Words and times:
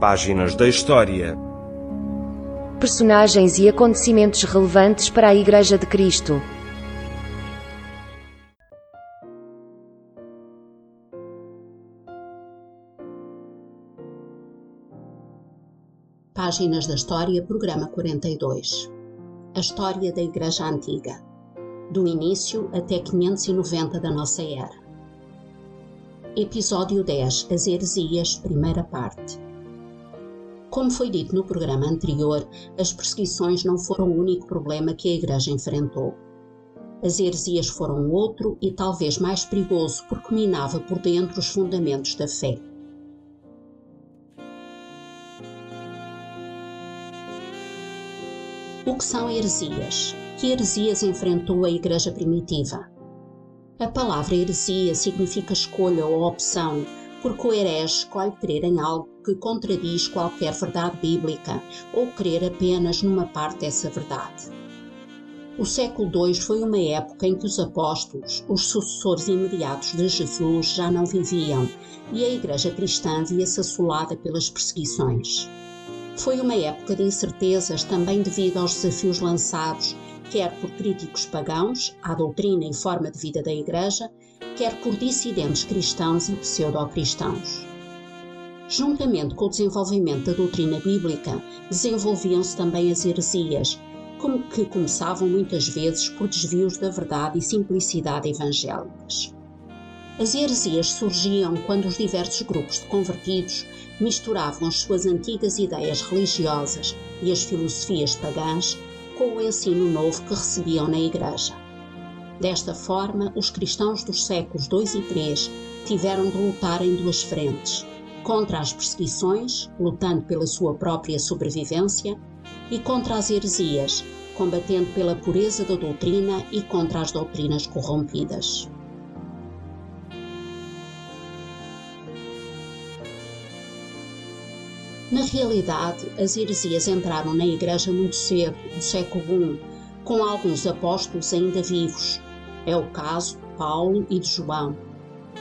Páginas 0.00 0.54
da 0.54 0.68
História. 0.68 1.38
Personagens 2.78 3.58
e 3.58 3.66
acontecimentos 3.66 4.42
relevantes 4.42 5.08
para 5.08 5.28
a 5.28 5.34
Igreja 5.34 5.78
de 5.78 5.86
Cristo. 5.86 6.34
Páginas 16.34 16.86
da 16.86 16.94
História, 16.94 17.42
Programa 17.42 17.88
42. 17.88 18.92
A 19.54 19.60
História 19.60 20.12
da 20.12 20.20
Igreja 20.20 20.66
Antiga. 20.66 21.24
Do 21.90 22.06
início 22.06 22.68
até 22.74 22.98
590 22.98 23.98
da 23.98 24.10
nossa 24.10 24.42
era. 24.42 24.76
Episódio 26.36 27.02
10 27.02 27.48
As 27.50 27.66
Heresias, 27.66 28.36
primeira 28.36 28.84
parte. 28.84 29.45
Como 30.76 30.90
foi 30.90 31.08
dito 31.08 31.34
no 31.34 31.42
programa 31.42 31.86
anterior, 31.86 32.46
as 32.78 32.92
perseguições 32.92 33.64
não 33.64 33.78
foram 33.78 34.10
o 34.10 34.20
único 34.20 34.46
problema 34.46 34.92
que 34.92 35.08
a 35.08 35.14
Igreja 35.14 35.50
enfrentou. 35.50 36.14
As 37.02 37.18
heresias 37.18 37.66
foram 37.66 38.10
outro 38.10 38.58
e 38.60 38.70
talvez 38.70 39.16
mais 39.16 39.42
perigoso 39.42 40.04
porque 40.06 40.34
minava 40.34 40.78
por 40.80 40.98
dentro 40.98 41.38
os 41.38 41.48
fundamentos 41.48 42.14
da 42.14 42.28
fé. 42.28 42.58
O 48.84 48.98
que 48.98 49.04
são 49.04 49.30
heresias? 49.30 50.14
Que 50.38 50.52
heresias 50.52 51.02
enfrentou 51.02 51.64
a 51.64 51.70
Igreja 51.70 52.12
primitiva? 52.12 52.86
A 53.78 53.88
palavra 53.88 54.34
heresia 54.34 54.94
significa 54.94 55.54
escolha 55.54 56.04
ou 56.04 56.24
opção, 56.24 56.84
porque 57.22 57.46
o 57.46 57.52
herege 57.52 57.98
escolhe 57.98 58.32
crer 58.32 58.64
em 58.64 58.78
algo 58.80 59.08
que 59.24 59.34
contradiz 59.34 60.08
qualquer 60.08 60.52
verdade 60.52 60.98
bíblica 61.00 61.62
ou 61.92 62.06
crer 62.08 62.44
apenas 62.44 63.02
numa 63.02 63.26
parte 63.26 63.60
dessa 63.60 63.90
verdade. 63.90 64.50
O 65.58 65.64
século 65.64 66.26
II 66.26 66.34
foi 66.34 66.62
uma 66.62 66.78
época 66.78 67.26
em 67.26 67.34
que 67.34 67.46
os 67.46 67.58
apóstolos, 67.58 68.44
os 68.46 68.66
sucessores 68.66 69.26
imediatos 69.26 69.92
de 69.92 70.06
Jesus, 70.06 70.74
já 70.74 70.90
não 70.90 71.06
viviam 71.06 71.66
e 72.12 72.24
a 72.24 72.28
Igreja 72.28 72.70
cristã 72.70 73.24
via-se 73.24 73.60
assolada 73.60 74.14
pelas 74.16 74.50
perseguições. 74.50 75.48
Foi 76.16 76.40
uma 76.40 76.54
época 76.54 76.94
de 76.94 77.02
incertezas 77.02 77.84
também 77.84 78.22
devido 78.22 78.58
aos 78.58 78.74
desafios 78.74 79.20
lançados 79.20 79.96
quer 80.30 80.52
por 80.60 80.70
críticos 80.72 81.26
pagãos 81.26 81.96
à 82.02 82.14
doutrina 82.14 82.64
e 82.64 82.74
forma 82.74 83.10
de 83.10 83.18
vida 83.18 83.42
da 83.42 83.52
Igreja, 83.52 84.10
quer 84.56 84.80
por 84.80 84.94
dissidentes 84.96 85.64
cristãos 85.64 86.28
e 86.28 86.36
pseudo-cristãos. 86.36 87.64
Juntamente 88.68 89.34
com 89.34 89.46
o 89.46 89.50
desenvolvimento 89.50 90.26
da 90.26 90.32
doutrina 90.32 90.80
bíblica, 90.80 91.40
desenvolviam-se 91.70 92.56
também 92.56 92.90
as 92.90 93.04
heresias, 93.04 93.78
como 94.18 94.42
que 94.48 94.64
começavam 94.64 95.28
muitas 95.28 95.68
vezes 95.68 96.08
por 96.08 96.26
desvios 96.26 96.76
da 96.78 96.90
verdade 96.90 97.38
e 97.38 97.42
simplicidade 97.42 98.28
evangélicas. 98.28 99.32
As 100.18 100.34
heresias 100.34 100.92
surgiam 100.92 101.54
quando 101.66 101.86
os 101.86 101.98
diversos 101.98 102.40
grupos 102.42 102.80
de 102.80 102.86
convertidos 102.86 103.66
misturavam 104.00 104.66
as 104.66 104.76
suas 104.76 105.06
antigas 105.06 105.58
ideias 105.58 106.00
religiosas 106.00 106.96
e 107.22 107.30
as 107.30 107.42
filosofias 107.42 108.16
pagãs 108.16 108.78
com 109.16 109.36
o 109.36 109.40
ensino 109.40 109.90
novo 109.90 110.22
que 110.22 110.30
recebiam 110.30 110.88
na 110.88 110.98
Igreja. 110.98 111.54
Desta 112.40 112.74
forma, 112.74 113.32
os 113.34 113.50
cristãos 113.50 114.04
dos 114.04 114.26
séculos 114.26 114.68
II 114.70 115.00
e 115.00 115.18
III 115.18 115.34
tiveram 115.86 116.28
de 116.28 116.36
lutar 116.36 116.82
em 116.82 116.96
duas 116.96 117.22
frentes: 117.22 117.86
contra 118.22 118.58
as 118.58 118.72
perseguições, 118.72 119.70
lutando 119.80 120.22
pela 120.22 120.46
sua 120.46 120.74
própria 120.74 121.18
sobrevivência, 121.18 122.18
e 122.70 122.78
contra 122.78 123.16
as 123.16 123.30
heresias, 123.30 124.04
combatendo 124.36 124.92
pela 124.92 125.16
pureza 125.16 125.64
da 125.64 125.76
doutrina 125.76 126.44
e 126.52 126.60
contra 126.62 127.00
as 127.00 127.10
doutrinas 127.10 127.66
corrompidas. 127.66 128.68
Na 135.10 135.22
realidade, 135.22 136.04
as 136.18 136.36
heresias 136.36 136.88
entraram 136.88 137.32
na 137.32 137.46
Igreja 137.46 137.92
muito 137.92 138.16
cedo, 138.16 138.56
no 138.74 138.82
século 138.82 139.54
I, 139.54 139.60
com 140.04 140.24
alguns 140.24 140.66
apóstolos 140.66 141.32
ainda 141.32 141.62
vivos. 141.62 142.20
É 142.66 142.76
o 142.76 142.90
caso 142.90 143.36
de 143.36 143.56
Paulo 143.56 144.04
e 144.10 144.18
de 144.18 144.26
João. 144.26 144.76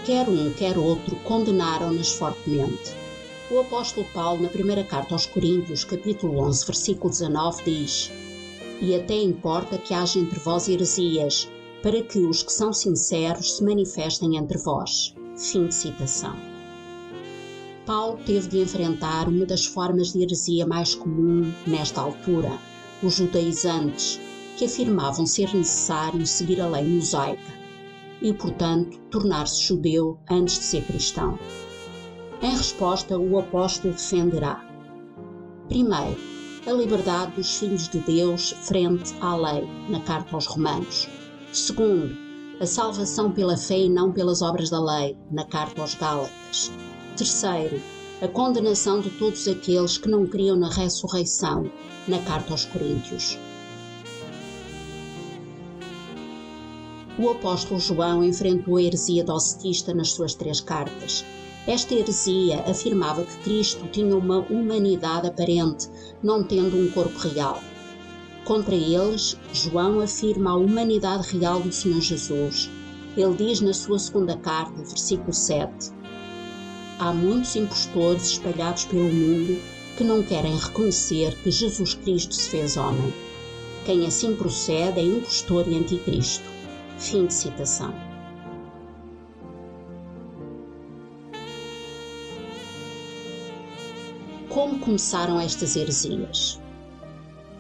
Quer 0.05 0.29
um, 0.29 0.53
quer 0.53 0.77
outro, 0.77 1.15
condenaram-nas 1.23 2.11
fortemente. 2.11 2.95
O 3.49 3.59
apóstolo 3.59 4.05
Paulo, 4.13 4.43
na 4.43 4.49
primeira 4.49 4.83
carta 4.83 5.15
aos 5.15 5.25
Coríntios, 5.25 5.83
capítulo 5.83 6.37
11, 6.41 6.63
versículo 6.63 7.09
19, 7.09 7.63
diz: 7.63 8.11
E 8.79 8.93
até 8.93 9.15
importa 9.15 9.79
que 9.79 9.95
haja 9.95 10.19
entre 10.19 10.39
vós 10.39 10.69
heresias, 10.69 11.49
para 11.81 12.03
que 12.03 12.19
os 12.19 12.43
que 12.43 12.53
são 12.53 12.71
sinceros 12.71 13.57
se 13.57 13.63
manifestem 13.63 14.37
entre 14.37 14.59
vós. 14.59 15.15
Fim 15.35 15.65
de 15.65 15.73
citação. 15.73 16.54
Paulo 17.85 18.17
teve 18.25 18.47
de 18.47 18.59
enfrentar 18.59 19.27
uma 19.27 19.45
das 19.45 19.65
formas 19.65 20.11
de 20.11 20.23
heresia 20.23 20.65
mais 20.65 20.95
comum 20.95 21.53
nesta 21.67 22.01
altura, 22.01 22.57
os 23.03 23.15
judaizantes, 23.15 24.19
que 24.57 24.65
afirmavam 24.65 25.27
ser 25.27 25.53
necessário 25.53 26.25
seguir 26.25 26.59
a 26.61 26.67
lei 26.67 26.83
mosaica 26.83 27.53
e, 28.21 28.33
portanto, 28.33 28.97
tornar-se 29.11 29.61
judeu 29.61 30.17
antes 30.29 30.57
de 30.57 30.63
ser 30.63 30.83
cristão. 30.85 31.37
Em 32.41 32.49
resposta, 32.49 33.19
o 33.19 33.37
apóstolo 33.37 33.93
defenderá: 33.93 34.65
primeiro, 35.67 36.19
a 36.65 36.71
liberdade 36.71 37.33
dos 37.35 37.57
filhos 37.59 37.87
de 37.87 37.99
Deus 37.99 38.51
frente 38.63 39.13
à 39.21 39.35
lei, 39.35 39.69
na 39.89 39.99
carta 39.99 40.33
aos 40.33 40.47
Romanos. 40.47 41.07
Segundo, 41.53 42.17
a 42.59 42.65
salvação 42.65 43.31
pela 43.31 43.55
fé 43.55 43.77
e 43.77 43.89
não 43.89 44.11
pelas 44.11 44.41
obras 44.41 44.71
da 44.71 44.81
lei, 44.81 45.15
na 45.29 45.45
carta 45.45 45.81
aos 45.81 45.93
Gálatas. 45.93 46.71
Terceiro, 47.17 47.81
a 48.21 48.27
condenação 48.27 48.99
de 48.99 49.09
todos 49.09 49.47
aqueles 49.47 49.97
que 49.97 50.09
não 50.09 50.27
criam 50.27 50.57
na 50.57 50.69
ressurreição, 50.69 51.71
na 52.09 52.19
carta 52.19 52.51
aos 52.51 52.65
Coríntios. 52.65 53.37
O 57.17 57.29
apóstolo 57.29 57.79
João 57.79 58.21
enfrentou 58.21 58.75
a 58.75 58.83
heresia 58.83 59.23
docetista 59.23 59.93
nas 59.93 60.11
suas 60.11 60.35
três 60.35 60.59
cartas. 60.59 61.23
Esta 61.65 61.93
heresia 61.93 62.59
afirmava 62.69 63.23
que 63.23 63.37
Cristo 63.37 63.87
tinha 63.87 64.17
uma 64.17 64.39
humanidade 64.39 65.27
aparente, 65.27 65.89
não 66.21 66.43
tendo 66.43 66.77
um 66.77 66.91
corpo 66.91 67.17
real. 67.17 67.61
Contra 68.43 68.75
eles, 68.75 69.37
João 69.53 70.01
afirma 70.01 70.51
a 70.51 70.57
humanidade 70.57 71.37
real 71.37 71.61
do 71.61 71.71
Senhor 71.71 72.01
Jesus. 72.01 72.69
Ele 73.15 73.35
diz 73.35 73.61
na 73.61 73.73
sua 73.73 73.97
segunda 73.97 74.35
carta, 74.35 74.83
versículo 74.83 75.31
7: 75.31 75.95
há 76.99 77.13
muitos 77.13 77.55
impostores 77.55 78.31
espalhados 78.31 78.85
pelo 78.85 79.03
mundo 79.03 79.61
que 79.97 80.03
não 80.03 80.23
querem 80.23 80.57
reconhecer 80.57 81.35
que 81.43 81.51
Jesus 81.51 81.93
Cristo 81.93 82.33
se 82.33 82.49
fez 82.49 82.77
homem. 82.77 83.13
Quem 83.85 84.05
assim 84.05 84.35
procede 84.35 84.99
é 84.99 85.03
impostor 85.03 85.67
e 85.67 85.77
anticristo. 85.77 86.45
Fim 86.97 87.25
de 87.27 87.33
citação. 87.33 87.93
Como 94.49 94.79
começaram 94.79 95.39
estas 95.39 95.75
heresias? 95.75 96.59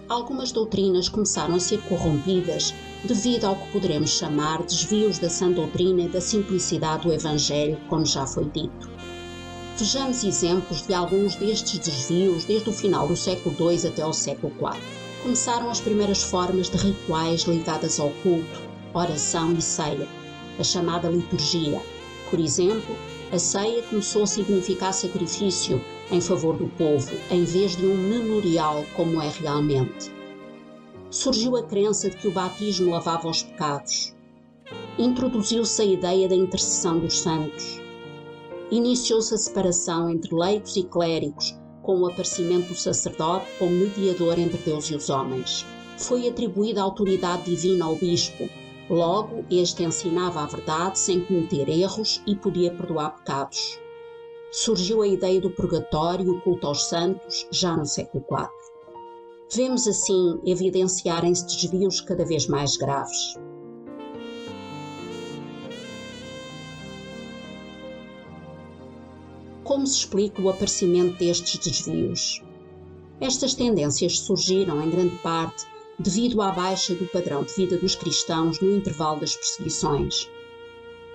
Algumas 0.07 0.51
doutrinas 0.51 1.09
começaram 1.09 1.55
a 1.55 1.59
ser 1.59 1.81
corrompidas 1.81 2.73
devido 3.03 3.45
ao 3.45 3.55
que 3.55 3.71
poderemos 3.71 4.11
chamar 4.11 4.63
desvios 4.63 5.19
da 5.19 5.29
sã 5.29 5.51
doutrina 5.51 6.03
e 6.03 6.07
da 6.07 6.21
simplicidade 6.21 7.03
do 7.03 7.13
Evangelho, 7.13 7.77
como 7.89 8.05
já 8.05 8.25
foi 8.25 8.45
dito. 8.45 8.95
Vejamos 9.77 10.23
exemplos 10.23 10.87
de 10.87 10.93
alguns 10.93 11.35
destes 11.35 11.79
desvios 11.79 12.45
desde 12.45 12.69
o 12.69 12.73
final 12.73 13.09
do 13.09 13.15
século 13.17 13.53
II 13.59 13.89
até 13.89 14.03
ao 14.03 14.13
século 14.13 14.53
IV. 14.53 14.81
Começaram 15.21 15.69
as 15.69 15.81
primeiras 15.81 16.23
formas 16.23 16.69
de 16.69 16.77
rituais 16.77 17.41
ligadas 17.41 17.99
ao 17.99 18.09
culto, 18.23 18.61
oração 18.93 19.51
e 19.51 19.61
ceia, 19.61 20.07
a 20.57 20.63
chamada 20.63 21.09
liturgia. 21.09 21.81
Por 22.29 22.39
exemplo, 22.39 22.95
a 23.33 23.37
ceia 23.37 23.83
começou 23.83 24.23
a 24.23 24.27
significar 24.27 24.93
sacrifício 24.93 25.83
em 26.09 26.21
favor 26.21 26.55
do 26.55 26.67
povo, 26.77 27.11
em 27.29 27.43
vez 27.43 27.75
de 27.75 27.85
um 27.85 27.97
memorial 27.97 28.85
como 28.95 29.21
é 29.21 29.27
realmente. 29.27 30.09
Surgiu 31.09 31.57
a 31.57 31.63
crença 31.63 32.09
de 32.09 32.15
que 32.15 32.29
o 32.29 32.31
batismo 32.31 32.91
lavava 32.91 33.27
os 33.27 33.43
pecados. 33.43 34.15
Introduziu-se 34.97 35.81
a 35.81 35.85
ideia 35.85 36.29
da 36.29 36.35
intercessão 36.35 36.97
dos 36.97 37.19
santos 37.19 37.83
iniciou-se 38.71 39.33
a 39.33 39.37
separação 39.37 40.09
entre 40.09 40.33
leigos 40.35 40.75
e 40.75 40.83
clérigos, 40.83 41.57
com 41.83 41.99
o 41.99 42.07
aparecimento 42.07 42.69
do 42.69 42.75
sacerdote 42.75 43.45
como 43.59 43.71
mediador 43.71 44.39
entre 44.39 44.57
Deus 44.57 44.85
e 44.89 44.95
os 44.95 45.09
homens. 45.09 45.65
Foi 45.97 46.27
atribuída 46.27 46.81
autoridade 46.81 47.43
divina 47.43 47.85
ao 47.85 47.95
bispo, 47.95 48.49
logo 48.89 49.45
este 49.49 49.83
ensinava 49.83 50.41
a 50.41 50.47
verdade 50.47 50.99
sem 50.99 51.23
cometer 51.23 51.69
erros 51.69 52.21
e 52.25 52.35
podia 52.35 52.71
perdoar 52.73 53.15
pecados. 53.17 53.79
surgiu 54.51 55.01
a 55.01 55.07
ideia 55.07 55.41
do 55.41 55.49
purgatório 55.49 56.25
e 56.25 56.29
o 56.29 56.41
culto 56.41 56.67
aos 56.67 56.85
santos 56.85 57.45
já 57.51 57.75
no 57.75 57.85
século 57.85 58.23
IV. 58.31 58.47
Vemos 59.53 59.85
assim 59.87 60.39
evidenciarem-se 60.45 61.45
desvios 61.45 61.99
cada 61.99 62.25
vez 62.25 62.47
mais 62.47 62.77
graves. 62.77 63.35
Como 69.75 69.85
se 69.85 69.97
explica 69.97 70.41
o 70.41 70.47
aparecimento 70.47 71.19
destes 71.19 71.57
desvios? 71.57 72.41
Estas 73.19 73.53
tendências 73.53 74.19
surgiram, 74.19 74.81
em 74.81 74.89
grande 74.89 75.17
parte, 75.17 75.65
devido 75.99 76.41
à 76.41 76.49
baixa 76.53 76.95
do 76.95 77.05
padrão 77.07 77.43
de 77.43 77.53
vida 77.55 77.77
dos 77.77 77.93
cristãos 77.93 78.61
no 78.61 78.73
intervalo 78.73 79.19
das 79.19 79.35
perseguições. 79.35 80.31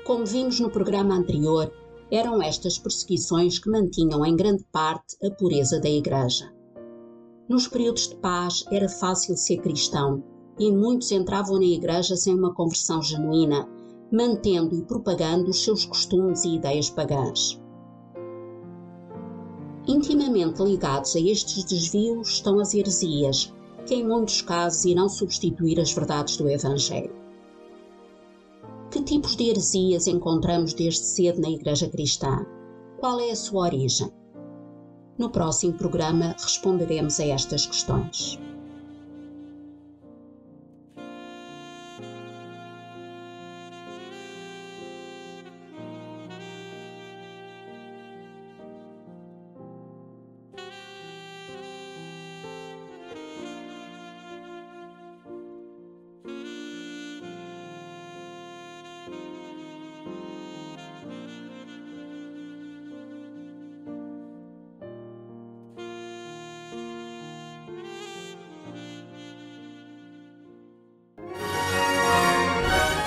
Como 0.05 0.27
vimos 0.27 0.61
no 0.61 0.69
programa 0.69 1.15
anterior, 1.15 1.73
eram 2.11 2.43
estas 2.43 2.77
perseguições 2.77 3.59
que 3.59 3.71
mantinham 3.71 4.27
em 4.27 4.37
grande 4.37 4.63
parte 4.71 5.17
a 5.25 5.31
pureza 5.31 5.81
da 5.81 5.89
Igreja. 5.89 6.53
Nos 7.49 7.67
períodos 7.67 8.09
de 8.09 8.17
paz 8.17 8.63
era 8.71 8.91
fácil 8.91 9.39
ser 9.39 9.57
cristão 9.63 10.23
e 10.59 10.71
muitos 10.71 11.11
entravam 11.13 11.57
na 11.57 11.65
Igreja 11.65 12.15
sem 12.15 12.35
uma 12.35 12.53
conversão 12.53 13.01
genuína, 13.01 13.67
mantendo 14.13 14.77
e 14.77 14.83
propagando 14.83 15.49
os 15.49 15.65
seus 15.65 15.87
costumes 15.87 16.45
e 16.45 16.57
ideias 16.57 16.91
pagãs. 16.91 17.59
Intimamente 19.91 20.63
ligados 20.63 21.17
a 21.17 21.19
estes 21.19 21.65
desvios 21.65 22.29
estão 22.29 22.61
as 22.61 22.75
heresias, 22.75 23.53
que 23.85 23.97
em 23.97 24.07
muitos 24.07 24.41
casos 24.41 24.85
irão 24.85 25.09
substituir 25.09 25.81
as 25.81 25.93
verdades 25.93 26.37
do 26.37 26.49
Evangelho. 26.49 27.13
Que 28.89 29.03
tipos 29.03 29.35
de 29.35 29.51
heresias 29.51 30.07
encontramos 30.07 30.75
desde 30.75 31.01
cedo 31.01 31.41
na 31.41 31.51
Igreja 31.51 31.89
Cristã? 31.89 32.47
Qual 33.01 33.19
é 33.19 33.33
a 33.33 33.37
sua 33.37 33.63
origem? 33.65 34.13
No 35.19 35.29
próximo 35.29 35.73
programa 35.73 36.37
responderemos 36.39 37.19
a 37.19 37.27
estas 37.27 37.67
questões. 37.67 38.39